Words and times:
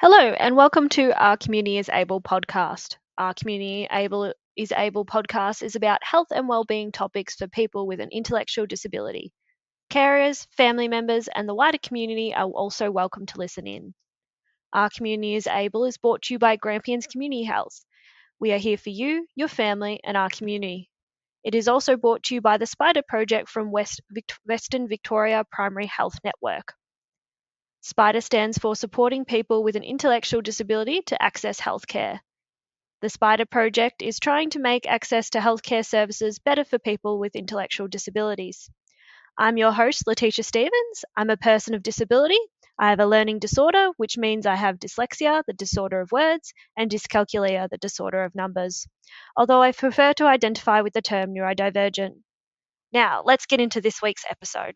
Hello, 0.00 0.16
and 0.16 0.54
welcome 0.54 0.88
to 0.90 1.10
Our 1.20 1.36
Community 1.36 1.76
is 1.76 1.90
Able 1.92 2.20
podcast. 2.20 2.98
Our 3.18 3.34
Community 3.34 3.88
Able 3.90 4.32
is 4.56 4.70
Able 4.70 5.04
podcast 5.04 5.60
is 5.60 5.74
about 5.74 6.04
health 6.04 6.28
and 6.30 6.48
well-being 6.48 6.92
topics 6.92 7.34
for 7.34 7.48
people 7.48 7.84
with 7.84 7.98
an 7.98 8.10
intellectual 8.12 8.64
disability. 8.64 9.32
Carers, 9.90 10.46
family 10.56 10.86
members, 10.86 11.28
and 11.34 11.48
the 11.48 11.54
wider 11.54 11.78
community 11.78 12.32
are 12.32 12.46
also 12.46 12.92
welcome 12.92 13.26
to 13.26 13.38
listen 13.38 13.66
in. 13.66 13.92
Our 14.72 14.88
Community 14.88 15.34
is 15.34 15.48
Able 15.48 15.84
is 15.84 15.98
brought 15.98 16.22
to 16.22 16.34
you 16.34 16.38
by 16.38 16.54
Grampians 16.54 17.08
Community 17.08 17.42
Health. 17.42 17.84
We 18.38 18.52
are 18.52 18.58
here 18.58 18.78
for 18.78 18.90
you, 18.90 19.26
your 19.34 19.48
family, 19.48 19.98
and 20.04 20.16
our 20.16 20.28
community. 20.28 20.90
It 21.42 21.56
is 21.56 21.66
also 21.66 21.96
brought 21.96 22.22
to 22.22 22.36
you 22.36 22.40
by 22.40 22.58
the 22.58 22.66
SPIDAH 22.66 23.02
Project 23.08 23.48
from 23.48 23.72
West 23.72 24.00
Western 24.44 24.86
Victoria 24.86 25.44
Primary 25.50 25.86
Health 25.86 26.14
Network. 26.22 26.74
SPIDAH 27.80 28.22
stands 28.22 28.58
for 28.58 28.74
Supporting 28.74 29.24
People 29.24 29.62
with 29.62 29.76
an 29.76 29.84
Intellectual 29.84 30.42
Disability 30.42 31.00
to 31.02 31.22
Access 31.22 31.60
Healthcare. 31.60 32.18
The 33.02 33.08
SPIDAH 33.08 33.50
project 33.50 34.02
is 34.02 34.18
trying 34.18 34.50
to 34.50 34.58
make 34.58 34.84
access 34.84 35.30
to 35.30 35.38
healthcare 35.38 35.86
services 35.86 36.40
better 36.40 36.64
for 36.64 36.80
people 36.80 37.20
with 37.20 37.36
intellectual 37.36 37.86
disabilities. 37.86 38.68
I'm 39.38 39.56
your 39.56 39.70
host, 39.70 40.08
Letitia 40.08 40.42
Stevens. 40.42 41.04
I'm 41.16 41.30
a 41.30 41.36
person 41.36 41.74
of 41.74 41.84
disability. 41.84 42.40
I 42.80 42.90
have 42.90 42.98
a 42.98 43.06
learning 43.06 43.38
disorder, 43.38 43.90
which 43.96 44.18
means 44.18 44.44
I 44.44 44.56
have 44.56 44.80
dyslexia, 44.80 45.44
the 45.46 45.52
disorder 45.52 46.00
of 46.00 46.10
words, 46.10 46.52
and 46.76 46.90
dyscalculia, 46.90 47.70
the 47.70 47.78
disorder 47.78 48.24
of 48.24 48.34
numbers, 48.34 48.88
although 49.36 49.62
I 49.62 49.70
prefer 49.70 50.14
to 50.14 50.26
identify 50.26 50.80
with 50.80 50.94
the 50.94 51.02
term 51.02 51.32
neurodivergent. 51.32 52.22
Now, 52.92 53.22
let's 53.24 53.46
get 53.46 53.60
into 53.60 53.80
this 53.80 54.02
week's 54.02 54.24
episode. 54.28 54.74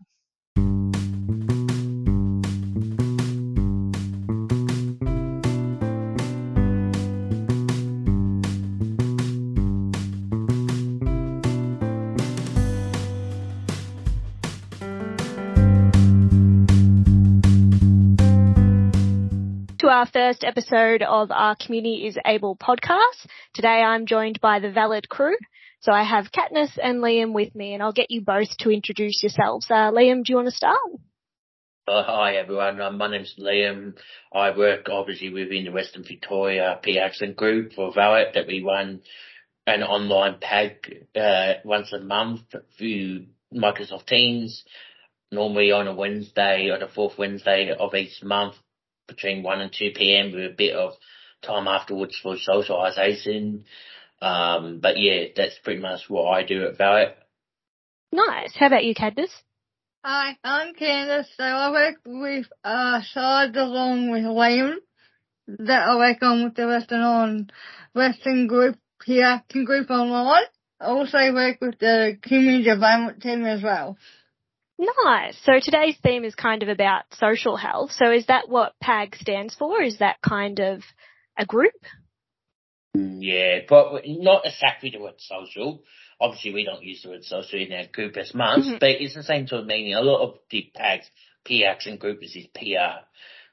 To 19.83 19.89
our 19.89 20.07
first 20.07 20.45
episode 20.45 21.03
of 21.03 21.33
our 21.33 21.57
Community 21.57 22.07
is 22.07 22.17
Able 22.25 22.55
podcast. 22.55 23.27
Today 23.53 23.83
I'm 23.83 24.07
joined 24.07 24.41
by 24.41 24.61
the 24.61 24.71
Valid 24.71 25.09
crew. 25.09 25.35
So 25.81 25.91
I 25.91 26.05
have 26.05 26.31
Candace 26.31 26.79
and 26.81 27.03
Liam 27.03 27.33
with 27.33 27.53
me 27.57 27.75
and 27.75 27.83
I'll 27.83 27.91
get 27.91 28.13
you 28.13 28.21
both 28.21 28.57
to 28.61 28.71
introduce 28.71 29.25
yourselves. 29.25 29.67
Uh, 29.69 29.91
Liam, 29.91 30.23
do 30.23 30.31
you 30.33 30.37
want 30.37 30.47
to 30.47 30.55
start? 30.55 30.79
Uh, 31.89 32.05
hi 32.05 32.37
everyone, 32.37 32.81
um, 32.81 32.97
my 32.97 33.11
name's 33.11 33.35
Liam. 33.41 33.95
I 34.33 34.57
work 34.57 34.89
obviously 34.89 35.31
within 35.31 35.65
the 35.65 35.73
Western 35.73 36.05
Victoria 36.05 36.79
P 36.81 37.01
group 37.37 37.73
for 37.73 37.93
Valid 37.93 38.35
that 38.35 38.47
we 38.47 38.63
run 38.63 39.01
an 39.67 39.83
online 39.83 40.37
PAG 40.41 41.07
uh, 41.17 41.55
once 41.65 41.93
a 41.93 41.99
month 41.99 42.43
through 42.79 43.27
Microsoft 43.53 44.07
Teams, 44.07 44.63
normally 45.33 45.73
on 45.73 45.89
a 45.89 45.95
Wednesday, 45.97 46.71
on 46.71 46.79
the 46.79 46.87
fourth 46.87 47.19
Wednesday 47.19 47.75
of 47.77 47.97
each 47.97 48.23
month 48.23 48.55
between 49.07 49.43
1 49.43 49.61
and 49.61 49.73
2 49.73 49.91
p.m. 49.95 50.33
with 50.33 50.45
a 50.45 50.55
bit 50.57 50.75
of 50.75 50.93
time 51.43 51.69
afterwards 51.69 52.19
for 52.23 52.37
socialisation. 52.37 53.65
Um, 54.21 54.79
but 54.81 54.99
yeah, 54.99 55.27
that's 55.37 55.59
pretty 55.65 55.81
much 55.81 56.09
what 56.09 56.31
I 56.31 56.45
do 56.45 56.67
at 56.67 56.79
Valid. 56.79 57.15
Nice. 58.13 58.55
How 58.55 58.67
about 58.67 58.85
you, 58.85 58.95
Candace? 58.95 59.43
Hi, 60.05 60.37
I'm 60.45 60.75
Candace. 60.75 61.29
So 61.37 61.45
I 61.45 61.71
work 61.71 61.97
with 62.05 62.47
uh 62.65 63.03
side 63.03 63.57
along 63.57 64.11
with 64.11 64.25
Liam 64.25 64.75
that 65.47 65.89
I 65.89 65.97
work 65.97 66.19
on 66.23 66.45
with 66.45 66.55
the 66.55 66.67
Western 66.67 67.01
on 67.01 67.51
Western 67.95 68.47
group 68.47 68.77
here, 69.05 69.43
group 69.49 69.91
online. 69.91 70.45
I 70.81 70.87
also 70.87 71.33
work 71.33 71.59
with 71.61 71.79
the 71.79 72.19
community 72.21 72.65
development 72.65 73.23
team 73.23 73.45
as 73.45 73.63
well. 73.63 73.97
Nice. 74.79 75.39
So 75.45 75.61
today's 75.61 75.97
theme 76.03 76.25
is 76.25 76.35
kind 76.35 76.63
of 76.63 76.69
about 76.69 77.05
social 77.19 77.57
health. 77.57 77.93
So 77.93 78.11
is 78.11 78.27
that 78.27 78.49
what 78.49 78.75
PAG 78.81 79.17
stands 79.17 79.55
for? 79.55 79.83
Is 79.83 79.99
that 79.99 80.17
kind 80.27 80.59
of 80.61 80.83
a 81.39 81.47
group? 81.47 81.75
Yeah, 82.95 83.61
but 83.69 84.03
not 84.07 84.45
exactly 84.45 84.91
the 84.91 85.01
word 85.01 85.15
social. 85.19 85.83
Obviously, 86.21 86.53
we 86.53 86.65
don't 86.65 86.83
use 86.83 87.03
the 87.03 87.11
word 87.11 87.25
social 87.25 87.61
in 87.61 87.73
our 87.73 87.87
group 87.87 88.17
as 88.17 88.35
much, 88.35 88.61
mm-hmm. 88.61 88.77
but 88.81 88.91
it's 88.91 89.15
the 89.15 89.23
same 89.23 89.47
sort 89.47 89.63
of 89.63 89.67
meaning. 89.67 89.95
A 89.95 90.03
lot 90.03 90.23
of 90.23 90.39
the 90.51 90.71
PAGs, 90.77 91.07
P 91.45 91.65
action 91.65 91.97
group 91.97 92.23
is 92.23 92.37
PR 92.55 93.05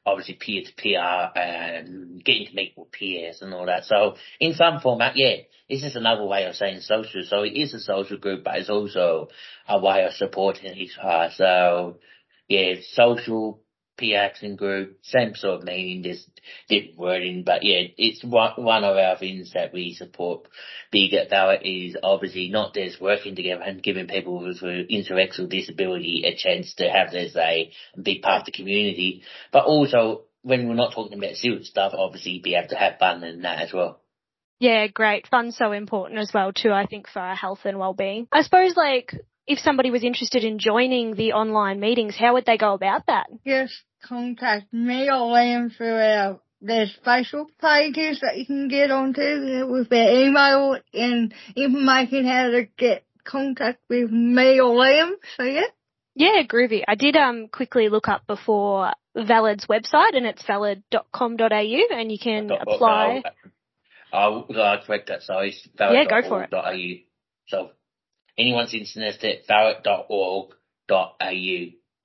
obviously 0.09 0.36
peer 0.36 0.64
to 0.66 0.74
peer 0.74 1.02
and 1.02 2.24
getting 2.24 2.47
to 2.47 2.56
meet 2.56 2.74
with 2.75 2.92
peers 2.92 3.42
and 3.42 3.53
all 3.53 3.66
that. 3.66 3.86
So 3.86 4.16
in 4.40 4.53
some 4.53 4.80
format, 4.80 5.16
yeah, 5.16 5.38
this 5.70 5.84
is 5.84 5.96
another 5.96 6.25
way 6.25 6.46
of 6.46 6.56
saying 6.56 6.81
social. 6.81 7.24
So 7.24 7.44
it 7.44 7.53
is 7.53 7.74
a 7.74 7.80
social 7.80 8.18
group, 8.18 8.44
but 8.44 8.58
it's 8.58 8.69
also 8.69 9.30
a 9.68 9.80
way 9.80 10.06
of 10.06 10.14
supporting 10.14 10.75
each 10.75 10.98
other. 11.02 11.31
So 11.36 12.00
yeah, 12.48 12.75
social 12.94 13.62
P 14.00 14.16
action 14.16 14.56
group, 14.56 14.98
same 15.04 15.36
sort 15.36 15.60
of 15.60 15.66
meaning, 15.66 16.02
just 16.04 16.28
different 16.68 16.98
wording, 16.98 17.44
but 17.44 17.64
yeah, 17.64 17.82
it's 17.98 18.24
one, 18.24 18.54
one 18.58 18.84
of 18.84 18.98
our 18.98 19.18
things 19.18 19.52
that 19.54 19.74
we 19.74 19.94
support 19.94 20.48
big 20.92 21.14
at 21.14 21.30
Valid 21.30 21.62
is 21.64 21.98
obviously 22.02 22.50
not 22.50 22.74
just 22.74 23.02
working 23.02 23.36
together 23.36 23.62
and 23.62 23.84
giving 23.84 24.08
people 24.08 24.42
with 24.42 24.64
intellectual 24.64 25.48
disability 25.48 26.24
a 26.26 26.36
chance 26.36 26.74
to 26.76 26.90
have 26.90 27.12
their 27.12 27.30
say 27.30 27.72
and 27.94 28.04
be 28.04 28.20
part 28.20 28.42
of 28.42 28.46
the 28.46 28.52
community, 28.52 29.22
but 29.52 29.66
also 29.66 30.22
when 30.42 30.68
we're 30.68 30.76
not 30.76 30.94
talking 30.94 31.18
about 31.18 31.36
serious 31.36 31.68
stuff, 31.68 31.94
obviously 31.96 32.40
be 32.40 32.56
able 32.56 32.70
to 32.70 32.76
have 32.76 32.98
fun 32.98 33.24
and 33.24 33.44
that 33.44 33.62
as 33.62 33.74
well. 33.74 34.02
Yeah, 34.60 34.88
great. 34.88 35.28
Fun's 35.28 35.58
so 35.58 35.72
important 35.72 36.20
as 36.20 36.31
well 36.34 36.52
too, 36.54 36.72
I 36.72 36.86
think, 36.86 37.08
for 37.08 37.20
our 37.20 37.36
health 37.36 37.60
and 37.66 37.78
well-being. 37.78 38.28
I 38.31 38.42
suppose 38.42 38.76
like, 38.76 39.14
if 39.48 39.60
somebody 39.60 39.90
was 39.90 40.04
interested 40.04 40.44
in 40.44 40.60
joining 40.60 41.16
the 41.16 41.34
online 41.34 41.80
meetings, 41.80 42.16
how 42.16 42.34
would 42.34 42.46
they 42.46 42.58
go 42.58 42.74
about 42.74 43.08
that? 43.08 43.28
Yes, 43.44 43.72
contact 44.02 44.72
me 44.74 45.08
or 45.10 45.34
Liam 45.34 45.76
through 45.76 45.96
our 45.96 46.40
there's 46.62 46.96
Facebook 47.06 47.48
pages 47.62 48.20
that 48.22 48.38
you 48.38 48.46
can 48.46 48.68
get 48.68 48.92
onto 48.92 49.68
with 49.70 49.90
their 49.90 50.26
email 50.26 50.78
and 50.94 51.34
information 51.56 52.26
how 52.26 52.50
to 52.50 52.68
get 52.78 53.06
contact 53.24 53.80
with 53.90 54.12
me 54.12 54.60
or 54.60 54.76
Liam. 54.76 55.12
So 55.38 55.44
yeah. 55.44 55.68
Yeah, 56.16 56.44
groovy. 56.44 56.84
I 56.88 56.96
did 56.96 57.16
um 57.16 57.48
quickly 57.48 57.88
look 57.90 58.10
up 58.10 58.28
before 58.28 58.92
Valid's 59.16 59.68
website 59.68 60.16
and 60.16 60.26
it's 60.26 60.46
valid.com.au 60.46 61.48
and 61.50 62.12
you 62.12 62.20
can 62.20 62.52
apply. 62.52 63.24
I'll, 64.12 64.48
I'll 64.56 64.81
correct 64.84 65.08
that, 65.10 65.24
sorry. 65.24 65.56
Valid. 65.78 65.96
Yeah, 65.96 66.22
go 66.22 66.28
for 66.28 66.44
it. 66.44 66.54
.au. 66.54 66.74
So 67.48 67.70
anyone's 68.38 68.74
interested, 68.74 69.44
valid.org.au. 69.48 70.56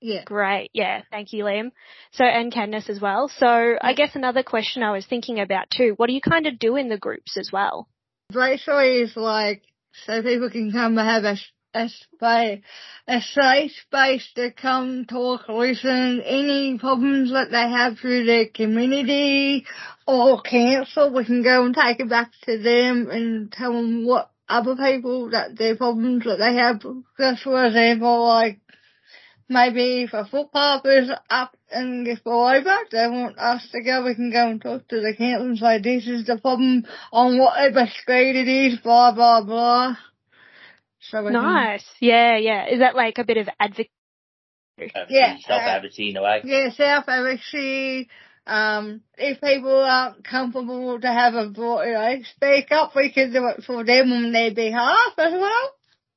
Yeah. 0.05 0.25
Great. 0.25 0.69
Yeah. 0.75 1.01
Thank 1.11 1.33
you, 1.33 1.45
Liam. 1.45 1.73
So, 2.13 2.25
and 2.25 2.53
Candace 2.53 2.91
as 2.91 3.01
well. 3.01 3.31
So 3.39 3.47
yeah. 3.47 3.79
I 3.81 3.95
guess 3.95 4.11
another 4.15 4.43
question 4.43 4.83
I 4.83 4.93
was 4.93 5.07
thinking 5.07 5.41
about 5.41 5.71
too, 5.75 5.95
what 5.97 6.09
do 6.09 6.13
you 6.13 6.21
kind 6.21 6.47
of 6.47 6.59
do 6.59 6.77
in 6.77 6.91
the 6.91 6.99
groups 6.99 7.39
as 7.39 7.49
well? 7.51 7.89
Basically 8.29 8.99
is 8.99 9.17
like, 9.17 9.63
so 10.05 10.23
people 10.23 10.51
can 10.51 10.73
come 10.73 10.99
and 10.99 11.09
have 11.09 11.25
a, 11.25 11.37
a 11.73 11.89
space, 11.89 12.61
a 13.09 13.21
safe 13.23 13.73
space 13.87 14.31
to 14.35 14.51
come 14.51 15.07
talk, 15.07 15.49
listen, 15.49 16.21
any 16.21 16.77
problems 16.79 17.33
that 17.33 17.51
they 17.51 17.67
have 17.71 17.99
through 17.99 18.27
their 18.27 18.47
community 18.47 19.65
or 20.07 20.43
council, 20.43 21.15
we 21.15 21.25
can 21.25 21.43
go 21.43 21.65
and 21.65 21.75
take 21.75 22.01
it 22.01 22.11
back 22.11 22.31
to 22.43 22.59
them 22.59 23.09
and 23.11 23.51
tell 23.51 23.73
them 23.73 24.05
what 24.05 24.31
other 24.49 24.77
people 24.77 25.31
that 25.31 25.57
their 25.57 25.77
problems 25.77 26.25
that 26.25 26.37
they 26.37 26.57
have. 26.57 26.83
Just 27.19 27.43
for 27.43 27.65
example, 27.65 28.29
like 28.29 28.61
maybe 29.49 30.03
if 30.03 30.13
a 30.13 30.25
footpath 30.25 30.85
is 30.85 31.11
up 31.31 31.57
and 31.71 32.07
gets 32.07 32.21
over, 32.25 32.77
they 32.91 33.07
want 33.09 33.39
us 33.39 33.69
to 33.73 33.83
go, 33.83 34.05
we 34.05 34.15
can 34.15 34.31
go 34.31 34.49
and 34.49 34.61
talk 34.61 34.87
to 34.89 35.01
the 35.01 35.15
council 35.17 35.47
and 35.47 35.59
say 35.59 35.81
this 35.81 36.07
is 36.07 36.27
the 36.27 36.39
problem 36.39 36.85
on 37.13 37.39
whatever 37.39 37.87
street 37.87 38.37
it 38.37 38.49
is, 38.49 38.79
blah, 38.81 39.13
blah, 39.13 39.43
blah. 39.43 39.97
So 41.01 41.21
nice. 41.21 41.85
Can... 41.99 42.09
Yeah, 42.09 42.37
yeah. 42.39 42.67
Is 42.69 42.81
that 42.81 42.97
like 42.97 43.19
a 43.19 43.25
bit 43.25 43.37
of 43.37 43.49
advocacy? 43.61 43.91
Yeah. 45.09 45.37
Self-advocacy 45.47 46.11
in 46.11 46.17
a 46.17 46.23
way. 46.23 46.41
Yeah, 46.45 46.71
self-advocacy. 46.71 48.09
Um, 48.47 49.01
if 49.17 49.41
people 49.41 49.75
aren't 49.75 50.25
comfortable 50.25 51.01
to 51.01 51.07
have 51.07 51.35
a 51.35 51.49
voice, 51.49 51.87
you 51.87 51.93
know, 51.95 52.17
speak 52.37 52.73
up, 52.73 52.95
we 52.95 53.11
can 53.13 53.33
do 53.33 53.47
it 53.49 53.65
for 53.65 53.85
them 53.85 54.13
on 54.13 54.33
their 54.33 54.53
behalf 54.55 55.15
as 55.17 55.33
well. 55.33 55.73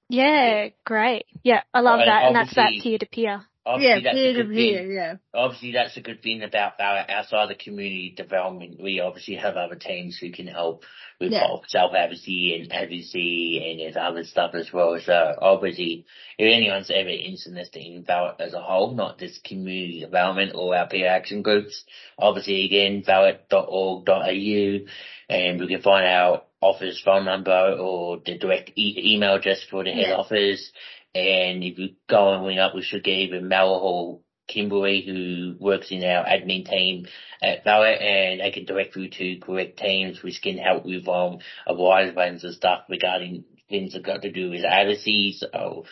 Yeah, 0.09 0.69
great. 0.86 1.25
Yeah, 1.44 1.63
I 1.74 1.81
love 1.81 2.00
that, 2.06 2.25
and 2.25 2.36
that's 2.36 2.56
that 2.56 2.71
peer 2.81 2.98
to 2.98 3.06
peer. 3.06 3.44
Obviously, 3.65 4.04
yeah, 4.04 4.13
that's 4.13 4.15
peer 4.15 4.30
a 4.30 4.33
to 4.33 4.44
good 4.44 4.54
peer, 4.56 4.80
thing. 4.80 4.92
yeah. 4.94 5.15
Obviously, 5.33 5.71
that's 5.74 5.98
a 5.98 6.01
good 6.01 6.24
thing 6.24 6.42
about 6.42 6.80
our 6.80 7.04
outside 7.09 7.50
the 7.50 7.56
community 7.56 8.13
development. 8.15 8.81
We 8.81 9.01
obviously 9.01 9.36
have 9.36 9.57
other 9.57 9.75
teams 9.75 10.18
who 10.18 10.31
can 10.31 10.48
help 10.48 10.83
with 11.19 11.33
Yeah. 11.33 11.48
both 11.50 11.68
self 11.68 11.94
advocacy 11.94 12.56
and 12.56 12.71
advocacy, 12.71 13.62
and 13.69 13.81
there's 13.81 13.98
other 13.98 14.24
stuff 14.24 14.51
as 14.56 14.71
well. 14.71 14.98
So 15.04 15.36
obviously, 15.42 16.06
if 16.38 16.45
anyone's 16.56 16.89
ever 16.89 17.10
interested 17.10 17.75
in 17.81 18.03
Valid 18.06 18.36
as 18.39 18.53
a 18.53 18.62
whole, 18.62 18.95
not 18.95 19.19
just 19.19 19.44
community 19.44 20.00
development 20.00 20.53
or 20.56 20.74
our 20.74 20.88
peer 20.88 21.10
action 21.10 21.42
groups, 21.42 21.83
obviously 22.18 22.63
again, 22.63 23.03
valid.org.au, 23.06 24.86
and 25.30 25.60
we 25.60 25.68
can 25.68 25.81
find 25.81 26.07
our 26.07 26.44
office 26.62 27.01
phone 27.04 27.25
number 27.25 27.77
or 27.80 28.19
the 28.25 28.38
direct 28.38 28.71
e- 28.75 29.13
email 29.15 29.36
address 29.36 29.63
for 29.63 29.83
the 29.83 29.92
head 29.92 30.09
Yeah. 30.09 30.15
office. 30.15 30.71
And 31.13 31.63
if 31.63 31.77
you 31.80 31.95
go 32.09 32.33
and 32.33 32.45
ring 32.45 32.59
up, 32.59 32.75
we 32.75 32.81
should 32.81 33.04
get 33.04 33.18
even 33.18 33.48
Mel 33.48 33.80
Hall 33.80 34.24
Kimberly, 34.48 35.01
who 35.01 35.56
works 35.59 35.92
in 35.92 36.04
our 36.04 36.24
admin 36.25 36.65
team 36.69 37.06
at 37.42 37.63
Valid, 37.63 38.00
and 38.01 38.39
they 38.39 38.51
can 38.51 38.65
direct 38.65 38.95
you 38.95 39.09
to 39.09 39.39
correct 39.39 39.77
teams, 39.77 40.24
which 40.24 40.42
can 40.42 40.57
help 40.57 40.86
with 40.86 41.07
um, 41.07 41.39
a 41.65 41.74
wide 41.74 42.15
range 42.15 42.44
of 42.44 42.54
stuff 42.54 42.83
regarding 42.89 43.44
things 43.69 43.94
that 43.94 44.03
got 44.03 44.21
to 44.21 44.31
do 44.31 44.50
with 44.50 44.63
advocacy. 44.63 45.33
So 45.38 45.86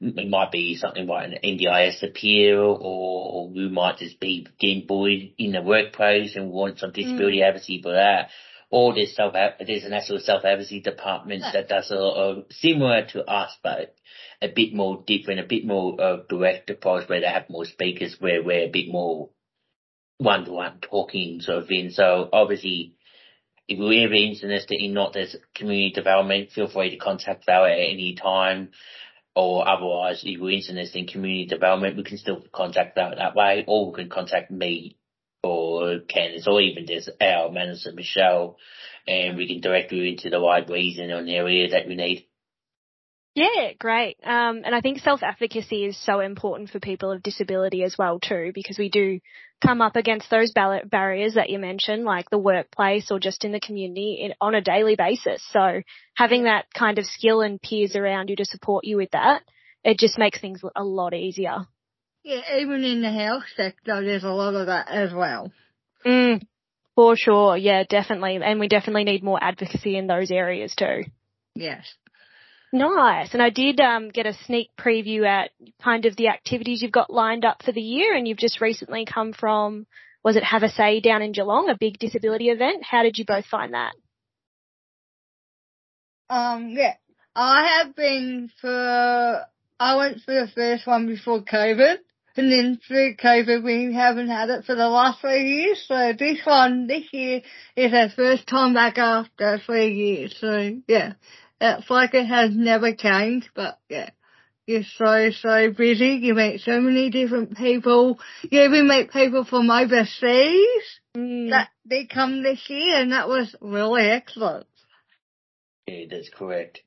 it 0.00 0.28
might 0.28 0.50
be 0.50 0.74
something 0.74 1.06
like 1.06 1.28
an 1.28 1.38
NDIS 1.44 2.02
appeal, 2.02 2.76
or 2.80 3.48
we 3.50 3.68
might 3.68 3.98
just 3.98 4.18
be 4.18 4.46
getting 4.58 4.86
bullied 4.86 5.34
in 5.38 5.52
the 5.52 5.62
workplace 5.62 6.34
and 6.34 6.50
want 6.50 6.78
some 6.78 6.90
disability 6.92 7.42
advocacy 7.42 7.82
for 7.82 7.92
that. 7.92 8.30
Or 8.72 8.94
this 8.94 9.14
self 9.14 9.34
there's 9.34 9.84
a 9.84 9.90
national 9.90 10.20
self 10.20 10.46
advocacy 10.46 10.80
department 10.80 11.44
that 11.52 11.68
does 11.68 11.90
a 11.90 11.94
lot 11.94 12.16
of 12.16 12.44
similar 12.50 13.04
to 13.08 13.22
us, 13.22 13.54
but 13.62 13.94
a 14.40 14.48
bit 14.48 14.72
more 14.72 15.04
different, 15.06 15.40
a 15.40 15.46
bit 15.46 15.66
more 15.66 16.00
uh, 16.00 16.16
direct 16.26 16.70
approach 16.70 17.06
where 17.06 17.20
they 17.20 17.26
have 17.26 17.50
more 17.50 17.66
speakers, 17.66 18.16
where 18.18 18.42
we're 18.42 18.64
a 18.64 18.70
bit 18.70 18.88
more 18.88 19.28
one 20.16 20.46
to 20.46 20.52
one 20.52 20.78
talking 20.80 21.40
sort 21.42 21.58
of 21.58 21.68
thing. 21.68 21.90
So 21.90 22.30
obviously, 22.32 22.94
if 23.68 23.78
you're 23.78 24.06
ever 24.06 24.14
interested 24.14 24.80
in 24.80 24.94
not 24.94 25.12
just 25.12 25.36
community 25.54 25.92
development, 25.94 26.52
feel 26.52 26.70
free 26.70 26.88
to 26.90 26.96
contact 26.96 27.44
Val 27.44 27.66
at 27.66 27.72
any 27.72 28.14
time. 28.14 28.70
Or 29.36 29.68
otherwise, 29.68 30.22
if 30.24 30.38
you're 30.38 30.50
interested 30.50 30.96
in 30.98 31.06
community 31.08 31.44
development, 31.44 31.98
we 31.98 32.04
can 32.04 32.16
still 32.16 32.42
contact 32.54 32.94
Val 32.94 33.14
that 33.14 33.36
way, 33.36 33.64
or 33.66 33.90
we 33.90 33.96
can 33.96 34.08
contact 34.08 34.50
me 34.50 34.96
or 35.42 36.00
Candace, 36.08 36.46
or 36.46 36.60
even 36.60 36.86
just 36.86 37.10
our 37.20 37.50
manager 37.50 37.92
Michelle, 37.92 38.56
and 39.06 39.36
we 39.36 39.48
can 39.48 39.60
direct 39.60 39.92
you 39.92 40.04
into 40.04 40.30
the 40.30 40.40
right 40.40 40.68
reason 40.68 41.10
or 41.10 41.18
an 41.18 41.28
area 41.28 41.70
that 41.70 41.88
we 41.88 41.96
need. 41.96 42.26
Yeah, 43.34 43.72
great. 43.78 44.18
Um, 44.22 44.60
and 44.62 44.74
I 44.74 44.82
think 44.82 44.98
self-advocacy 44.98 45.86
is 45.86 45.96
so 45.96 46.20
important 46.20 46.68
for 46.68 46.80
people 46.80 47.10
of 47.10 47.22
disability 47.22 47.82
as 47.82 47.96
well 47.98 48.20
too, 48.20 48.52
because 48.54 48.78
we 48.78 48.90
do 48.90 49.20
come 49.64 49.80
up 49.80 49.96
against 49.96 50.28
those 50.28 50.52
barriers 50.52 51.34
that 51.34 51.48
you 51.48 51.58
mentioned, 51.58 52.04
like 52.04 52.28
the 52.30 52.38
workplace 52.38 53.10
or 53.10 53.18
just 53.18 53.44
in 53.44 53.52
the 53.52 53.60
community 53.60 54.20
in, 54.22 54.34
on 54.40 54.54
a 54.54 54.60
daily 54.60 54.96
basis. 54.96 55.42
So 55.50 55.80
having 56.14 56.44
that 56.44 56.66
kind 56.74 56.98
of 56.98 57.06
skill 57.06 57.40
and 57.40 57.62
peers 57.62 57.96
around 57.96 58.28
you 58.28 58.36
to 58.36 58.44
support 58.44 58.84
you 58.84 58.98
with 58.98 59.12
that, 59.12 59.42
it 59.82 59.98
just 59.98 60.18
makes 60.18 60.38
things 60.38 60.60
a 60.76 60.84
lot 60.84 61.14
easier. 61.14 61.66
Yeah, 62.24 62.58
even 62.60 62.84
in 62.84 63.02
the 63.02 63.10
health 63.10 63.44
sector, 63.56 64.04
there's 64.04 64.22
a 64.22 64.28
lot 64.28 64.54
of 64.54 64.66
that 64.66 64.88
as 64.88 65.12
well. 65.12 65.50
Mm, 66.06 66.42
for 66.94 67.16
sure. 67.16 67.56
Yeah, 67.56 67.84
definitely. 67.88 68.38
And 68.42 68.60
we 68.60 68.68
definitely 68.68 69.04
need 69.04 69.24
more 69.24 69.42
advocacy 69.42 69.96
in 69.96 70.06
those 70.06 70.30
areas 70.30 70.74
too. 70.76 71.04
Yes. 71.54 71.84
Nice. 72.72 73.34
And 73.34 73.42
I 73.42 73.50
did 73.50 73.80
um, 73.80 74.08
get 74.08 74.26
a 74.26 74.32
sneak 74.46 74.70
preview 74.78 75.26
at 75.26 75.50
kind 75.82 76.06
of 76.06 76.16
the 76.16 76.28
activities 76.28 76.80
you've 76.80 76.92
got 76.92 77.12
lined 77.12 77.44
up 77.44 77.62
for 77.62 77.72
the 77.72 77.82
year, 77.82 78.14
and 78.14 78.26
you've 78.26 78.38
just 78.38 78.60
recently 78.60 79.04
come 79.04 79.32
from, 79.32 79.86
was 80.24 80.36
it 80.36 80.44
Have 80.44 80.62
a 80.62 80.70
Say 80.70 81.00
down 81.00 81.20
in 81.20 81.32
Geelong, 81.32 81.68
a 81.68 81.76
big 81.78 81.98
disability 81.98 82.48
event? 82.48 82.82
How 82.82 83.02
did 83.02 83.18
you 83.18 83.24
both 83.26 83.44
find 83.46 83.74
that? 83.74 83.92
Um, 86.30 86.70
yeah. 86.70 86.94
I 87.34 87.78
have 87.78 87.94
been 87.94 88.50
for, 88.60 89.42
I 89.78 89.96
went 89.96 90.20
for 90.24 90.32
the 90.32 90.48
first 90.54 90.86
one 90.86 91.06
before 91.06 91.42
COVID. 91.42 91.96
And 92.36 92.50
then 92.50 92.80
through 92.86 93.16
COVID, 93.16 93.62
we 93.62 93.92
haven't 93.94 94.28
had 94.28 94.48
it 94.48 94.64
for 94.64 94.74
the 94.74 94.88
last 94.88 95.20
three 95.20 95.42
years. 95.42 95.84
So 95.86 96.12
this 96.18 96.38
one, 96.44 96.86
this 96.86 97.04
year, 97.12 97.42
is 97.76 97.92
our 97.92 98.08
first 98.08 98.46
time 98.46 98.74
back 98.74 98.98
after 98.98 99.60
three 99.64 99.92
years. 99.92 100.34
So 100.40 100.78
yeah, 100.88 101.14
it's 101.60 101.90
like 101.90 102.14
it 102.14 102.26
has 102.26 102.50
never 102.54 102.94
changed, 102.94 103.50
but 103.54 103.78
yeah. 103.88 104.10
You're 104.64 104.84
so, 104.96 105.30
so 105.30 105.72
busy. 105.76 106.20
You 106.22 106.34
meet 106.34 106.60
so 106.60 106.80
many 106.80 107.10
different 107.10 107.56
people. 107.56 108.20
You 108.48 108.62
even 108.62 108.86
meet 108.86 109.10
people 109.10 109.44
from 109.44 109.68
overseas 109.70 111.00
Mm. 111.16 111.50
that 111.50 111.68
they 111.84 112.06
come 112.06 112.42
this 112.42 112.70
year 112.70 112.96
and 113.02 113.12
that 113.12 113.28
was 113.28 113.54
really 113.60 114.08
excellent. 114.08 114.66
Yeah, 115.86 116.06
that's 116.10 116.30
correct. 116.30 116.80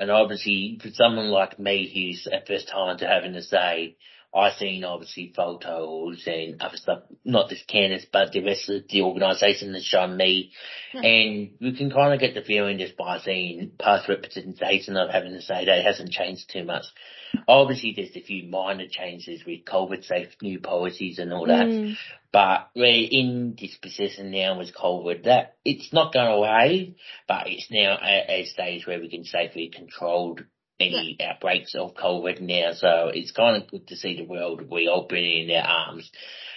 And 0.00 0.10
obviously, 0.10 0.78
for 0.82 0.90
someone 0.90 1.28
like 1.28 1.58
me 1.60 1.88
who's 1.92 2.26
a 2.26 2.44
first 2.44 2.68
time 2.68 2.98
to 2.98 3.06
Have 3.06 3.22
a 3.22 3.42
Say, 3.42 3.96
I've 4.34 4.58
seen 4.58 4.84
obviously 4.84 5.32
photos 5.34 6.22
and 6.26 6.60
other 6.60 6.76
stuff, 6.76 7.04
not 7.24 7.48
just 7.48 7.66
Candace, 7.66 8.04
but 8.12 8.30
the 8.30 8.44
rest 8.44 8.68
of 8.68 8.82
the 8.88 9.00
organisation 9.02 9.72
has 9.72 9.84
shown 9.84 10.16
me. 10.18 10.52
Yeah. 10.92 11.00
And 11.00 11.50
you 11.58 11.72
can 11.72 11.90
kind 11.90 12.12
of 12.12 12.20
get 12.20 12.34
the 12.34 12.42
feeling 12.42 12.78
just 12.78 12.96
by 12.96 13.20
seeing 13.20 13.72
past 13.78 14.08
representation 14.08 14.96
of 14.96 15.10
Have 15.10 15.24
a 15.24 15.40
Say 15.40 15.64
that 15.64 15.78
it 15.78 15.84
hasn't 15.84 16.10
changed 16.10 16.50
too 16.50 16.64
much. 16.64 16.84
Obviously, 17.46 17.94
there's 17.96 18.16
a 18.16 18.20
few 18.20 18.48
minor 18.48 18.86
changes 18.88 19.44
with 19.46 19.64
COVID 19.64 20.04
safe 20.04 20.28
new 20.42 20.60
policies 20.60 21.18
and 21.18 21.32
all 21.32 21.46
that. 21.46 21.66
Mm. 21.66 21.96
But 22.30 22.68
we're 22.76 23.08
in 23.10 23.56
this 23.58 23.76
position 23.76 24.30
now 24.30 24.58
with 24.58 24.74
COVID 24.74 25.24
that 25.24 25.56
it's 25.64 25.92
not 25.92 26.12
going 26.12 26.32
away, 26.32 26.96
but 27.26 27.46
it's 27.46 27.68
now 27.70 27.94
at 27.94 28.28
a 28.28 28.44
stage 28.44 28.86
where 28.86 29.00
we 29.00 29.08
can 29.08 29.24
safely 29.24 29.68
control 29.68 30.38
any 30.80 31.16
outbreaks 31.20 31.74
of 31.74 31.94
COVID 31.94 32.40
now. 32.40 32.72
So 32.74 33.10
it's 33.12 33.32
kind 33.32 33.60
of 33.60 33.70
good 33.70 33.88
to 33.88 33.96
see 33.96 34.16
the 34.16 34.24
world 34.24 34.62
reopening 34.70 35.48
their 35.48 35.64
arms 35.64 36.10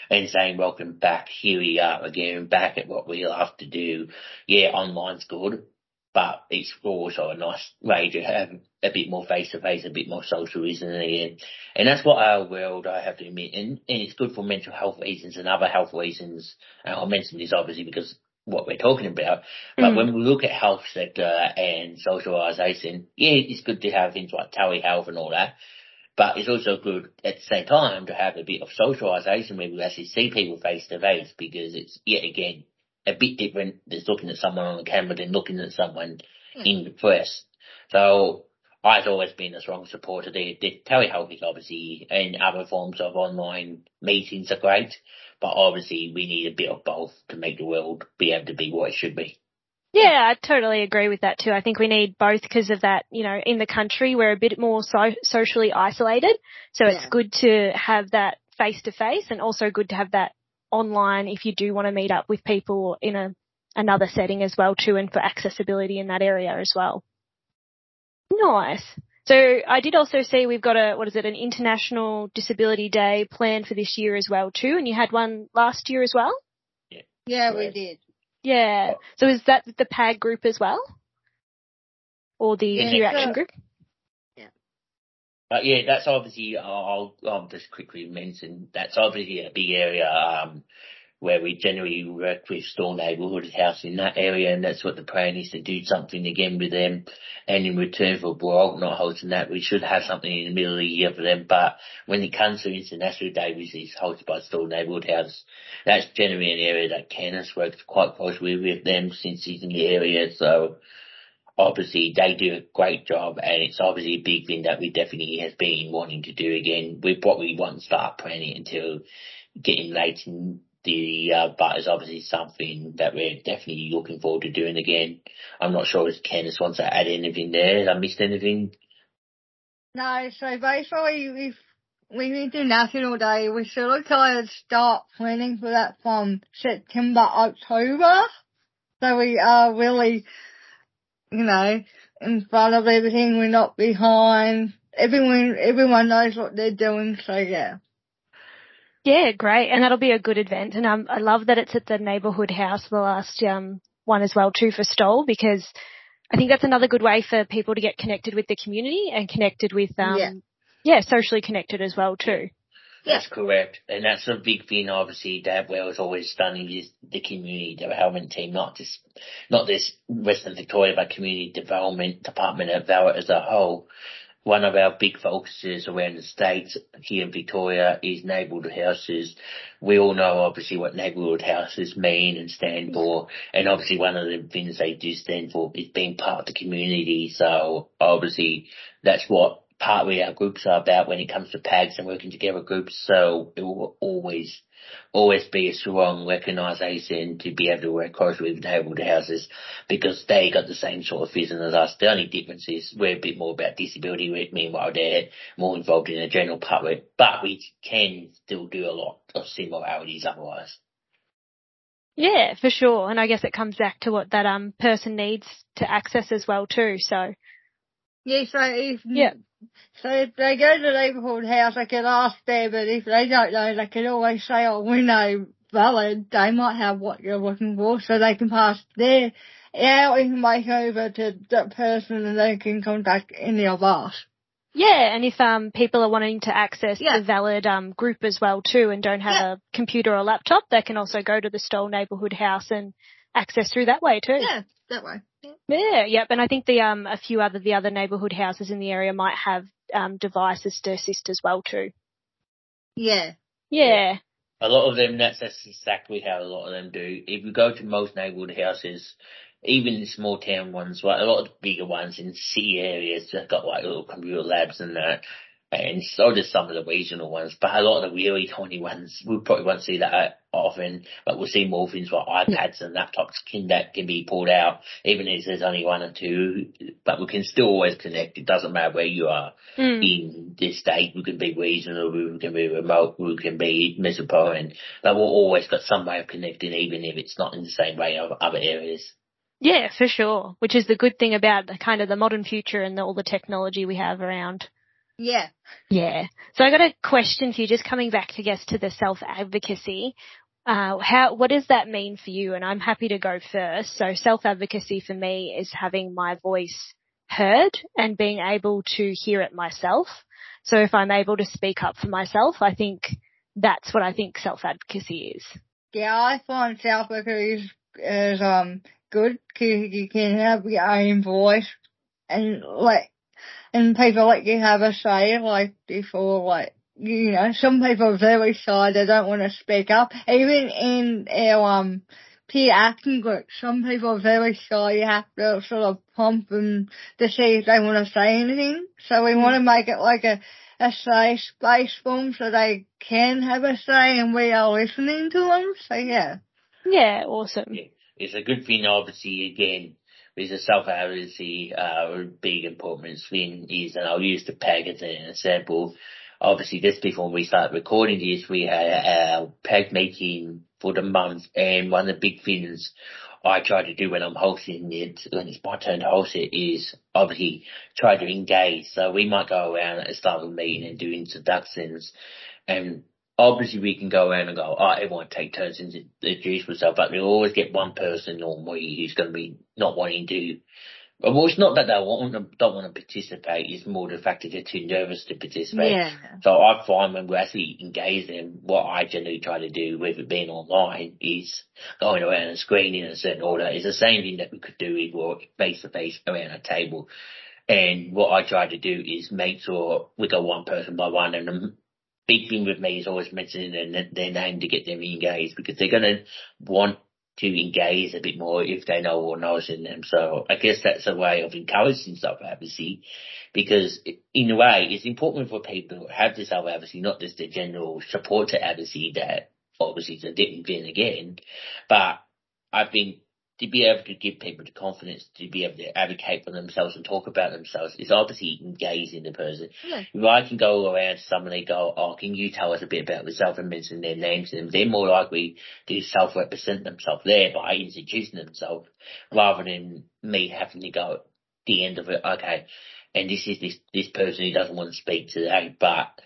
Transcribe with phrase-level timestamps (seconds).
[0.09, 1.27] and saying, welcome back.
[1.29, 4.09] Here we are again, back at what we love to do.
[4.47, 5.63] Yeah, online's good,
[6.13, 8.49] but it's also a nice way to have
[8.83, 11.31] a bit more face to face, a bit more social, isn't it?
[11.31, 11.41] And,
[11.75, 14.73] and that's what our world, I have to admit, and, and it's good for mental
[14.73, 16.55] health reasons and other health reasons.
[16.85, 18.15] Uh, and I'll mention this obviously because
[18.45, 19.43] what we're talking about.
[19.77, 19.95] But Mm.
[19.95, 24.51] when we look at health sector and socialisation, yeah, it's good to have things like
[24.51, 25.55] telehealth and all that.
[26.17, 29.69] But it's also good at the same time to have a bit of socialisation where
[29.69, 32.65] we actually see people face to face because it's yet again
[33.07, 36.19] a bit different than looking at someone on the camera than looking at someone
[36.65, 37.43] in the press.
[37.89, 38.45] So
[38.83, 42.99] I've always been a strong supporter of the, the telehealth is obviously and other forms
[42.99, 44.93] of online meetings are great,
[45.39, 48.55] but obviously we need a bit of both to make the world be able to
[48.55, 49.37] be what it should be.
[49.93, 51.51] Yeah, I totally agree with that too.
[51.51, 54.39] I think we need both because of that, you know, in the country we're a
[54.39, 56.37] bit more so- socially isolated.
[56.73, 60.31] So it's good to have that face to face and also good to have that
[60.71, 63.35] online if you do want to meet up with people in a
[63.75, 67.03] another setting as well too and for accessibility in that area as well.
[68.41, 68.83] Nice.
[69.25, 73.27] So I did also see we've got a, what is it, an International Disability Day
[73.29, 76.33] planned for this year as well too and you had one last year as well?
[76.89, 77.99] Yeah, yeah we did.
[78.43, 78.93] Yeah.
[79.17, 80.81] So is that the PAG group as well?
[82.39, 82.89] Or the Yeah.
[82.89, 83.11] Peer Yeah.
[83.11, 83.49] Action group?
[85.51, 90.63] But yeah, that's obviously, I'll, I'll just quickly mention, that's obviously a big area, um,
[91.21, 95.03] where we generally work with Stawell Neighbourhood House in that area, and that's what the
[95.03, 97.05] plan is to do something again with them.
[97.47, 100.73] And in return for Brock not hosting that, we should have something in the middle
[100.73, 101.45] of the year for them.
[101.47, 105.43] But when it comes to International Day, which is hosted by Stawell Neighbourhood House,
[105.85, 109.85] that's generally an area that Kenneth works quite closely with them since he's in the
[109.85, 110.33] area.
[110.35, 110.77] So
[111.55, 115.37] obviously they do a great job and it's obviously a big thing that we definitely
[115.43, 116.99] have been wanting to do again.
[117.03, 119.01] We probably won't start planning until
[119.61, 124.51] getting late in the uh, but it's obviously something that we're definitely looking forward to
[124.51, 125.21] doing again.
[125.59, 127.79] I'm not sure if Candace wants to add anything there.
[127.79, 128.71] Have I missed anything?
[129.93, 131.53] No, so basically
[132.11, 132.63] when we do
[133.05, 133.65] all Day, we
[133.99, 138.23] of kind of start planning for that from September, October.
[139.01, 140.25] So we are really,
[141.31, 141.83] you know,
[142.19, 143.37] in front of everything.
[143.37, 144.73] We're not behind.
[144.95, 147.17] Everyone, everyone knows what they're doing.
[147.25, 147.77] So yeah.
[149.03, 149.71] Yeah, great.
[149.71, 150.75] And that'll be a good event.
[150.75, 154.33] And um, I love that it's at the neighbourhood house, the last um, one as
[154.35, 155.67] well too for Stawell, because
[156.31, 159.27] I think that's another good way for people to get connected with the community and
[159.27, 160.31] connected with, um, yeah.
[160.83, 162.49] yeah, socially connected as well too.
[163.03, 163.79] That's correct.
[163.89, 168.53] And that's a big thing, obviously, that Wells always done is the community development team,
[168.53, 168.99] not just,
[169.49, 173.87] not this Western Victoria, but community development department of Valid as a whole
[174.43, 179.35] one of our big focuses around the states here in Victoria is neighbourhood houses.
[179.79, 184.25] We all know obviously what neighbourhood houses mean and stand for, and obviously one of
[184.25, 187.31] the things they do stand for is being part of the community.
[187.33, 188.67] So obviously
[189.03, 192.61] that's what partly our groups are about when it comes to PAGs and working together
[192.61, 193.03] groups.
[193.07, 194.61] So it will always
[195.11, 199.47] always be a strong recognition to be able to work closely with neighbourhood houses
[199.87, 201.95] because they got the same sort of vision as us.
[201.99, 206.19] The only difference is we're a bit more about disability, meanwhile they're more involved in
[206.19, 210.77] the general public, but we can still do a lot of similarities otherwise.
[212.15, 213.09] Yeah, for sure.
[213.09, 215.47] And I guess it comes back to what that um person needs
[215.77, 216.95] to access as well too.
[216.99, 217.33] So
[218.23, 219.33] yeah, so if yeah.
[220.01, 223.27] So if they go to the neighbourhood house, they can ask there, but if they
[223.27, 227.37] don't know, they can always say, oh, we know valid, they might have what you're
[227.37, 229.31] looking for, so they can pass their,
[229.75, 234.25] our information over to that person and they can contact any of us.
[234.73, 237.19] Yeah, and if um people are wanting to access yeah.
[237.19, 239.53] the valid um group as well too and don't have yeah.
[239.53, 242.93] a computer or laptop, they can also go to the Stawell neighbourhood house and
[243.35, 244.37] access through that way too.
[244.39, 245.21] Yeah, that way.
[245.43, 245.51] Yeah.
[245.67, 246.27] yeah, yep.
[246.29, 249.13] And I think the um a few other the other neighbourhood houses in the area
[249.13, 251.91] might have um devices to assist as well too.
[252.95, 253.33] Yeah.
[253.69, 254.17] Yeah.
[254.59, 257.23] A lot of them, that's, that's exactly how a lot of them do.
[257.25, 259.15] If you go to most neighbourhood houses,
[259.63, 263.29] even the small town ones, like a lot of the bigger ones in city areas,
[263.31, 265.21] they've got like little computer labs and that
[265.71, 267.55] and so does some of the regional ones.
[267.59, 271.37] But a lot of the really tiny ones, we probably won't see that often, but
[271.37, 275.27] we'll see more things like iPads and laptops can, that can be pulled out, even
[275.27, 276.73] if there's only one or two,
[277.05, 278.37] but we can still always connect.
[278.37, 280.01] It doesn't matter where you are mm.
[280.03, 281.13] in this state.
[281.15, 285.67] We can be regional, we can be remote, we can be metropolitan, but we've always
[285.67, 288.59] got some way of connecting, even if it's not in the same way of other
[288.61, 289.09] areas.
[289.61, 290.55] Yeah, for sure.
[290.59, 293.13] Which is the good thing about the kind of the modern future and the, all
[293.13, 294.67] the technology we have around.
[295.21, 295.49] Yeah.
[295.89, 296.25] Yeah.
[296.55, 299.19] So I got a question for you, just coming back, I guess, to the self
[299.25, 300.15] advocacy.
[300.65, 302.53] Uh, how, what does that mean for you?
[302.55, 303.97] And I'm happy to go first.
[303.97, 306.93] So self advocacy for me is having my voice
[307.29, 310.07] heard and being able to hear it myself.
[310.63, 313.03] So if I'm able to speak up for myself, I think
[313.55, 315.45] that's what I think self advocacy is.
[315.93, 321.21] Yeah, I find self advocacy is, is um good because you can have your own
[321.21, 321.67] voice
[322.27, 323.11] and like
[323.73, 328.17] and people like you have a say, like before, like you know, some people are
[328.17, 330.11] very shy, they don't want to speak up.
[330.27, 332.01] Even in our um
[332.47, 334.93] peer acting group, some people are very shy.
[334.93, 338.85] You have to sort of pump them to see if they want to say anything.
[339.07, 340.41] So we want to make it like a
[340.79, 345.29] a safe space for them so they can have a say and we are listening
[345.29, 345.73] to them.
[345.87, 346.37] So yeah.
[346.85, 347.73] Yeah, awesome.
[347.73, 347.83] Yeah.
[348.17, 349.95] It's a good thing, obviously, again,
[350.37, 355.95] a self-advocacy, uh, big importance thing is, and I'll use the PAG as an example.
[356.39, 361.43] Obviously, just before we start recording this, we had our PAG meeting for the month,
[361.55, 362.93] and one of the big things
[363.43, 366.55] I try to do when I'm hosting it, when it's my turn to host it,
[366.55, 367.65] is obviously
[367.97, 368.85] try to engage.
[368.93, 372.11] So we might go around at the start of the meeting and do introductions,
[372.67, 373.03] and
[373.37, 377.11] obviously we can go around and go, oh, everyone take turns and introduce themselves, but
[377.11, 380.59] we'll always get one person normally who's going to be not wanting to
[381.21, 383.67] Well, it's not that they want, don't want to participate.
[383.69, 385.91] It's more the fact that they're too nervous to participate.
[385.91, 386.11] Yeah.
[386.41, 390.17] So I find when we actually engage them, what I generally try to do, with
[390.17, 391.63] it being online, is
[391.99, 393.65] going around and screening in a certain order.
[393.67, 396.51] It's the same thing that we could do if we were face to face around
[396.51, 397.07] a table.
[397.67, 401.35] And what I try to do is make sure we go one person by one.
[401.35, 401.73] And
[402.27, 405.77] big thing with me is always mentioning their, their name to get them engaged because
[405.77, 406.23] they're going to
[406.59, 406.97] want
[407.37, 410.01] to engage a bit more if they know what knows in them.
[410.03, 413.03] So I guess that's a way of encouraging self-advocacy
[413.53, 413.99] because
[414.33, 418.01] in a way it's important for people to have this self-advocacy, not just the general
[418.09, 421.37] support to advocacy that obviously is a different thing again,
[421.89, 422.19] but
[422.71, 423.17] I think
[423.61, 426.95] to be able to give people the confidence to be able to advocate for themselves
[426.95, 429.69] and talk about themselves is obviously engaging the person.
[429.87, 430.01] Yeah.
[430.13, 432.87] If I can go around to someone and go, oh, can you tell us a
[432.87, 437.21] bit about yourself and mention their names to them, they're more likely to self-represent themselves
[437.23, 438.89] there by introducing themselves
[439.33, 441.25] rather than me having to go at
[441.67, 442.65] the end of it, okay,
[443.13, 446.19] and this is this, this person who doesn't want to speak today, but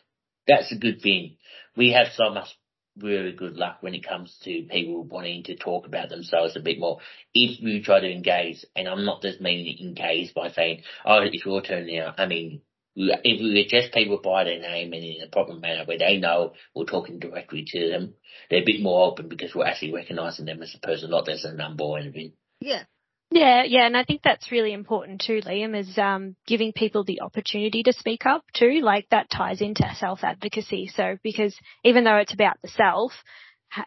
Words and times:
that's 0.48 0.72
a 0.72 0.78
good 0.78 1.02
thing. 1.02 1.36
We 1.76 1.92
have 1.92 2.08
so 2.16 2.30
much 2.30 2.48
really 2.98 3.34
good 3.34 3.58
luck 3.58 3.78
when 3.82 3.94
it 3.94 4.08
comes 4.08 4.36
to 4.44 4.68
people 4.70 5.04
wanting 5.04 5.44
to 5.44 5.56
talk 5.56 5.86
about 5.86 6.10
themselves 6.10 6.56
a 6.56 6.62
bit 6.62 6.80
more. 6.80 7.00
If 7.34 7.60
you 7.60 7.84
try 7.84 8.00
to 8.00 8.12
engage, 8.12 8.66
and 8.76 8.88
I'm 8.88 9.06
not 9.06 9.22
just 9.22 9.42
meaning 9.42 9.78
engage 9.80 10.34
by 10.34 10.50
saying, 10.50 10.84
oh, 11.06 11.22
it's 11.22 11.46
your 11.46 11.62
turn 11.62 11.88
now. 11.88 12.14
I 12.18 12.26
mean, 12.26 12.62
if 12.96 13.42
we 13.42 13.62
address 13.62 13.90
people 13.94 14.20
by 14.24 14.46
their 14.46 14.60
name 14.60 14.94
and 14.94 15.04
in 15.04 15.22
a 15.22 15.28
proper 15.28 15.54
manner 15.54 15.84
where 15.86 15.98
they 15.98 16.18
know 16.18 16.54
we're 16.74 16.86
talking 16.86 17.20
directly 17.20 17.66
to 17.68 17.90
them, 17.90 18.14
they're 18.50 18.62
a 18.62 18.66
bit 18.66 18.82
more 18.82 19.06
open 19.08 19.28
because 19.28 19.54
we're 19.54 19.66
actually 19.66 19.94
recognising 19.94 20.46
them 20.46 20.62
as 20.62 20.74
a 20.76 20.86
person, 20.86 21.10
not 21.10 21.28
as 21.28 21.44
a 21.44 21.54
number 21.54 21.84
or 21.84 22.00
anything. 22.00 22.34
Yeah. 22.62 22.84
Yeah, 23.32 23.64
yeah, 23.66 23.86
and 23.86 23.98
I 23.98 24.04
think 24.04 24.22
that's 24.24 24.52
really 24.52 24.72
important 24.72 25.22
too, 25.22 25.42
Liam, 25.44 25.78
is 25.78 25.98
um, 25.98 26.36
giving 26.46 26.74
people 26.74 27.04
the 27.04 27.22
opportunity 27.22 27.84
to 27.84 27.94
speak 27.94 28.26
up 28.26 28.44
too. 28.54 28.80
Like 28.82 29.08
that 29.10 29.30
ties 29.30 29.62
into 29.62 29.84
self 29.96 30.24
advocacy. 30.24 30.90
So 30.96 31.18
because 31.24 31.56
even 31.84 32.04
though 32.04 32.18
it's 32.18 32.34
about 32.34 32.58
the 32.62 32.70
self, 32.70 33.12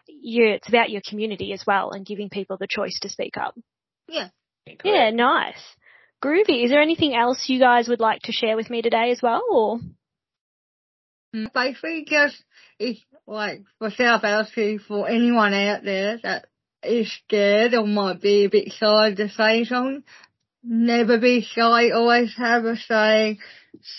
you 0.07 0.49
it's 0.49 0.67
about 0.67 0.89
your 0.89 1.01
community 1.07 1.53
as 1.53 1.63
well, 1.65 1.91
and 1.91 2.05
giving 2.05 2.29
people 2.29 2.57
the 2.57 2.67
choice 2.69 2.99
to 3.01 3.09
speak 3.09 3.37
up. 3.37 3.55
Yeah. 4.07 4.29
Yeah, 4.83 5.09
nice. 5.11 5.63
Groovy. 6.23 6.65
Is 6.65 6.69
there 6.69 6.81
anything 6.81 7.15
else 7.15 7.45
you 7.47 7.59
guys 7.59 7.87
would 7.87 8.01
like 8.01 8.21
to 8.23 8.31
share 8.31 8.55
with 8.55 8.69
me 8.69 8.81
today 8.81 9.11
as 9.11 9.21
well, 9.21 9.41
or? 9.49 9.79
Basically, 11.53 12.05
just 12.07 12.43
it's 12.77 12.99
like 13.25 13.63
for 13.77 13.89
self 13.89 14.23
advocacy 14.23 14.79
for 14.79 15.07
anyone 15.07 15.53
out 15.53 15.83
there 15.83 16.19
that 16.23 16.48
is 16.83 17.11
scared 17.25 17.73
or 17.73 17.85
might 17.85 18.21
be 18.21 18.45
a 18.45 18.49
bit 18.49 18.71
shy 18.71 19.13
to 19.13 19.29
say 19.29 19.65
something, 19.65 20.03
never 20.63 21.19
be 21.19 21.41
shy, 21.41 21.91
always 21.91 22.33
have 22.37 22.65
a 22.65 22.75
say, 22.75 23.39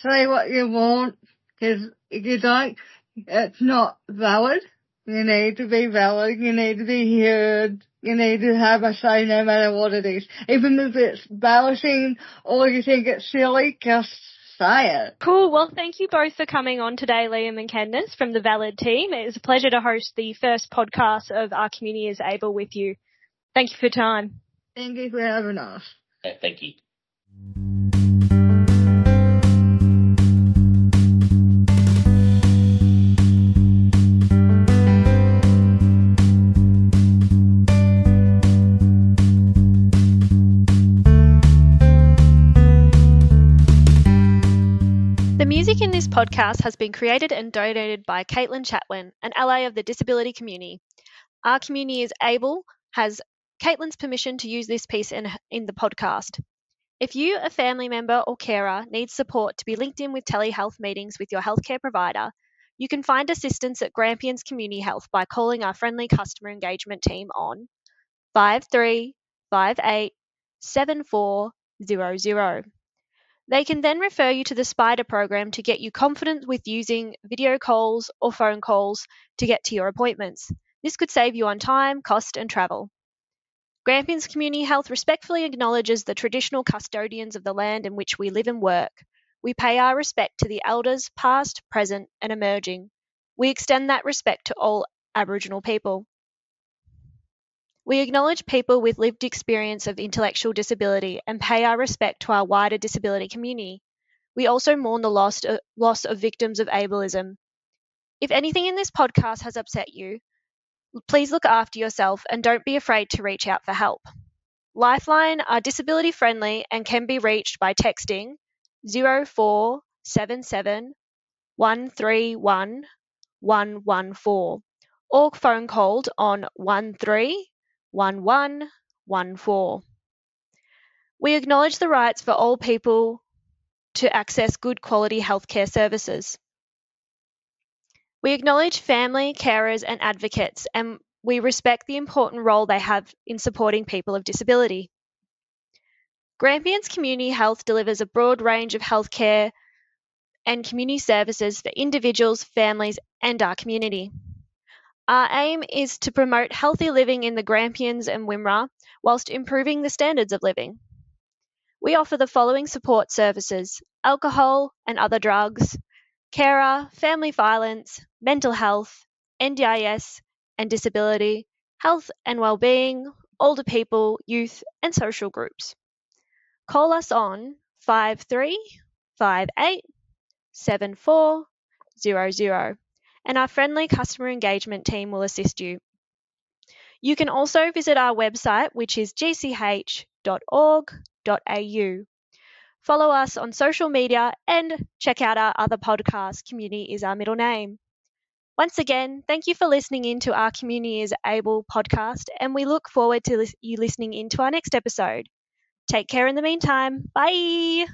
say 0.03 0.27
what 0.27 0.51
you 0.51 0.69
want, 0.69 1.17
because 1.59 1.87
if 2.11 2.25
you 2.25 2.41
don't, 2.41 2.77
it's 3.17 3.61
not 3.61 3.99
valid. 4.09 4.61
You 5.07 5.25
need 5.25 5.57
to 5.57 5.67
be 5.67 5.87
valid, 5.87 6.39
you 6.39 6.53
need 6.53 6.79
to 6.79 6.85
be 6.85 7.21
heard, 7.21 7.83
you 8.01 8.15
need 8.15 8.43
to 8.43 8.57
have 8.57 8.83
a 8.83 8.95
say 8.95 9.25
no 9.25 9.45
matter 9.45 9.75
what 9.75 9.93
it 9.93 10.07
is. 10.07 10.29
Even 10.49 10.79
if 10.79 10.95
it's 10.95 11.27
embarrassing 11.29 12.17
or 12.45 12.69
you 12.69 12.83
think 12.83 13.07
it's 13.07 13.31
silly, 13.31 13.77
just 13.83 14.15
say. 14.61 15.11
Cool. 15.21 15.51
Well, 15.51 15.71
thank 15.75 15.99
you 15.99 16.09
both 16.09 16.35
for 16.35 16.47
coming 16.47 16.81
on 16.81 16.97
today, 16.97 17.27
Liam 17.29 17.59
and 17.59 17.71
Candace 17.71 18.15
from 18.17 18.33
the 18.33 18.41
Valid 18.41 18.79
team. 18.79 19.13
It 19.13 19.27
was 19.27 19.37
a 19.37 19.41
pleasure 19.41 19.71
to 19.71 19.81
host 19.81 20.13
the 20.17 20.35
first 20.35 20.71
podcast 20.71 21.31
of 21.31 21.53
Our 21.53 21.71
Community 21.77 22.09
is 22.09 22.21
Able 22.23 22.55
with 22.55 22.77
you. 22.77 22.97
Thank 23.55 23.71
you 23.71 23.77
for 23.79 23.87
your 23.87 23.91
time. 23.91 24.41
Thank 24.77 24.97
you 24.97 25.11
for 25.11 25.21
having 25.21 25.59
us. 25.59 25.83
Yeah, 26.25 26.35
thank 26.41 26.63
you. 26.63 27.70
Podcast 46.11 46.63
has 46.63 46.75
been 46.75 46.93
created 46.93 47.31
and 47.31 47.53
donated 47.53 48.05
by 48.05 48.25
Caitlin 48.25 48.67
Chatwin, 48.67 49.13
an 49.23 49.31
ally 49.37 49.61
of 49.61 49.77
the 49.77 49.85
disability 49.85 50.33
community. 50.33 50.81
Our 51.45 51.61
community 51.61 52.03
is 52.03 52.13
able, 52.21 52.65
has 52.91 53.21
Caitlin's 53.63 53.95
permission 53.95 54.39
to 54.39 54.49
use 54.49 54.67
this 54.67 54.87
piece 54.87 55.13
in, 55.13 55.29
in 55.53 55.67
the 55.67 55.73
podcast. 55.73 56.41
If 56.99 57.15
you, 57.15 57.39
a 57.41 57.49
family 57.49 57.89
member 57.89 58.25
or 58.27 58.37
carer, 58.37 58.83
needs 58.91 59.15
support 59.15 59.59
to 59.59 59.65
be 59.65 59.77
linked 59.77 60.01
in 60.01 60.13
with 60.13 60.25
telehealth 60.25 60.81
meetings 60.81 61.15
with 61.21 61.31
your 61.31 61.43
healthcare 61.43 61.81
provider, 61.81 62.33
you 62.77 62.89
can 62.89 63.05
find 63.05 63.31
assistance 63.31 63.81
at 63.81 63.93
Grampians 63.93 64.43
Community 64.43 64.81
Health 64.81 65.09
by 65.13 65.27
calling 65.27 65.63
our 65.63 65.75
friendly 65.75 66.09
customer 66.09 66.51
engagement 66.51 67.03
team 67.03 67.29
on 67.37 67.69
5358 68.35 70.13
7400. 70.59 72.73
They 73.51 73.65
can 73.65 73.81
then 73.81 73.99
refer 73.99 74.31
you 74.31 74.45
to 74.45 74.55
the 74.55 74.65
SPIDAH 74.65 75.09
program 75.09 75.51
to 75.53 75.63
get 75.63 75.81
you 75.81 75.91
confident 75.91 76.47
with 76.47 76.69
using 76.69 77.17
video 77.25 77.59
calls 77.59 78.09
or 78.21 78.33
phone 78.33 78.61
calls 78.61 79.09
to 79.39 79.47
get 79.47 79.65
to 79.65 79.75
your 79.75 79.89
appointments. 79.89 80.53
This 80.85 80.97
could 80.97 81.11
save 81.11 81.35
you 81.35 81.49
on 81.49 81.59
time, 81.59 82.01
cost, 82.01 82.37
and 82.37 82.49
travel. 82.49 82.91
Grampians 83.85 84.29
Community 84.29 84.63
Health 84.63 84.89
respectfully 84.89 85.45
acknowledges 85.45 86.05
the 86.05 86.15
traditional 86.15 86.63
custodians 86.63 87.35
of 87.35 87.43
the 87.43 87.53
land 87.53 87.87
in 87.87 87.97
which 87.97 88.17
we 88.21 88.31
live 88.31 88.47
and 88.47 88.63
work. 88.63 88.93
We 89.43 89.53
pay 89.53 89.81
our 89.81 89.97
respect 89.97 90.39
to 90.39 90.49
the 90.49 90.63
elders, 90.65 91.11
past, 91.17 91.61
present, 91.73 92.09
and 92.23 92.31
emerging. 92.31 92.89
We 93.37 93.51
extend 93.51 93.91
that 93.91 94.05
respect 94.05 94.47
to 94.47 94.55
all 94.55 94.87
Aboriginal 95.17 95.61
people. 95.61 96.07
We 97.91 98.03
acknowledge 98.03 98.47
people 98.47 98.81
with 98.81 98.99
lived 98.99 99.25
experience 99.25 99.89
of 99.89 99.99
intellectual 99.99 100.53
disability 100.53 101.21
and 101.27 101.41
pay 101.41 101.65
our 101.65 101.77
respect 101.77 102.23
to 102.23 102.31
our 102.31 102.45
wider 102.45 102.79
disability 102.79 103.27
community. 103.27 103.83
We 104.37 104.47
also 104.47 104.77
mourn 104.77 105.03
the 105.03 105.11
loss, 105.11 105.45
uh, 105.45 105.59
loss 105.77 106.05
of 106.05 106.21
victims 106.21 106.61
of 106.61 106.69
ableism. 106.69 107.35
If 108.21 108.31
anything 108.31 108.67
in 108.67 108.77
this 108.77 108.93
podcast 108.93 109.43
has 109.43 109.57
upset 109.57 109.93
you, 109.93 110.21
please 111.09 111.33
look 111.33 111.45
after 111.45 111.81
yourself 111.81 112.23
and 112.31 112.45
don't 112.45 112.65
be 112.65 112.77
afraid 112.77 113.11
to 113.11 113.25
reach 113.25 113.49
out 113.49 113.65
for 113.65 113.73
help. 113.73 114.03
Lifeline 114.73 115.41
are 115.41 115.61
disability 115.61 116.13
friendly 116.13 116.65
and 116.71 116.85
can 116.85 117.07
be 117.07 117.19
reached 117.19 117.59
by 117.59 117.75
texting 117.75 118.35
0477 118.87 120.95
131 121.57 122.85
114 123.41 124.63
or 125.11 125.31
phone 125.33 125.67
called 125.67 126.09
on 126.17 126.47
13 126.57 127.47
1114. 127.93 129.83
We 131.19 131.35
acknowledge 131.35 131.79
the 131.79 131.89
rights 131.89 132.23
for 132.23 132.33
all 132.33 132.57
people 132.57 133.23
to 133.95 134.15
access 134.15 134.57
good 134.57 134.81
quality 134.81 135.21
healthcare 135.21 135.71
services. 135.71 136.39
We 138.23 138.33
acknowledge 138.33 138.81
family, 138.81 139.35
carers, 139.35 139.83
and 139.87 140.01
advocates, 140.03 140.67
and 140.75 140.99
we 141.23 141.41
respect 141.41 141.87
the 141.87 141.97
important 141.97 142.43
role 142.43 142.67
they 142.67 142.79
have 142.79 143.13
in 143.27 143.39
supporting 143.39 143.85
people 143.85 144.15
of 144.15 144.25
disability. 144.25 144.91
Grampians 146.39 146.89
Community 146.89 147.31
Health 147.31 147.65
delivers 147.65 148.01
a 148.01 148.07
broad 148.07 148.41
range 148.41 148.75
of 148.75 148.81
healthcare 148.81 149.51
and 150.47 150.67
community 150.67 150.99
services 150.99 151.61
for 151.61 151.71
individuals, 151.77 152.43
families, 152.43 152.99
and 153.23 153.43
our 153.43 153.55
community. 153.55 154.11
Our 155.11 155.29
aim 155.33 155.65
is 155.69 155.99
to 155.99 156.13
promote 156.13 156.53
healthy 156.53 156.93
living 156.93 157.25
in 157.25 157.35
the 157.35 157.43
Grampians 157.43 158.07
and 158.07 158.29
Wimmera 158.29 158.69
whilst 159.03 159.29
improving 159.29 159.83
the 159.83 159.91
standards 159.91 160.33
of 160.33 160.45
living. 160.45 160.79
We 161.83 161.97
offer 161.97 162.17
the 162.17 162.29
following 162.29 162.69
support 162.69 163.11
services 163.11 163.83
alcohol 164.05 164.73
and 164.87 165.01
other 165.01 165.19
drugs, 165.19 165.77
carer, 166.31 166.89
family 166.93 167.33
violence, 167.33 168.01
mental 168.21 168.53
health, 168.53 169.05
NDIS 169.43 170.21
and 170.57 170.71
disability, 170.71 171.49
health 171.79 172.13
and 172.25 172.39
well-being, 172.39 173.13
older 173.41 173.65
people, 173.65 174.21
youth 174.27 174.63
and 174.81 174.95
social 174.95 175.29
groups. 175.29 175.75
call 176.69 176.93
us 176.93 177.11
on 177.11 177.57
5358 177.81 179.85
7400 180.53 182.79
and 183.25 183.39
our 183.39 183.49
friendly 183.49 183.89
customer 183.89 184.29
engagement 184.29 184.85
team 184.85 185.11
will 185.11 185.23
assist 185.23 185.61
you. 185.61 185.79
You 187.03 187.17
can 187.17 187.29
also 187.29 187.73
visit 187.73 187.97
our 187.97 188.15
website, 188.15 188.71
which 188.73 188.97
is 188.99 189.13
gch.org.au. 189.13 190.05
Follow 192.83 193.11
us 193.11 193.37
on 193.37 193.53
social 193.53 193.89
media 193.91 194.33
and 194.49 194.87
check 194.99 195.21
out 195.23 195.39
our 195.39 195.55
other 195.57 195.77
podcast, 195.77 196.49
Community 196.49 196.93
is 196.93 197.05
Our 197.05 197.17
Middle 197.17 197.37
Name. 197.37 197.79
Once 198.59 198.79
again, 198.79 199.23
thank 199.27 199.47
you 199.47 199.55
for 199.55 199.67
listening 199.69 200.05
in 200.05 200.21
to 200.21 200.35
our 200.35 200.51
Community 200.53 201.01
is 201.03 201.15
Able 201.27 201.65
podcast, 201.65 202.27
and 202.41 202.55
we 202.55 202.65
look 202.67 202.89
forward 202.89 203.25
to 203.25 203.47
you 203.63 203.77
listening 203.79 204.15
in 204.15 204.29
to 204.31 204.43
our 204.43 204.51
next 204.51 204.75
episode. 204.75 205.29
Take 205.89 206.09
care 206.09 206.27
in 206.27 206.37
the 206.37 206.43
meantime. 206.43 207.05
Bye. 207.15 207.87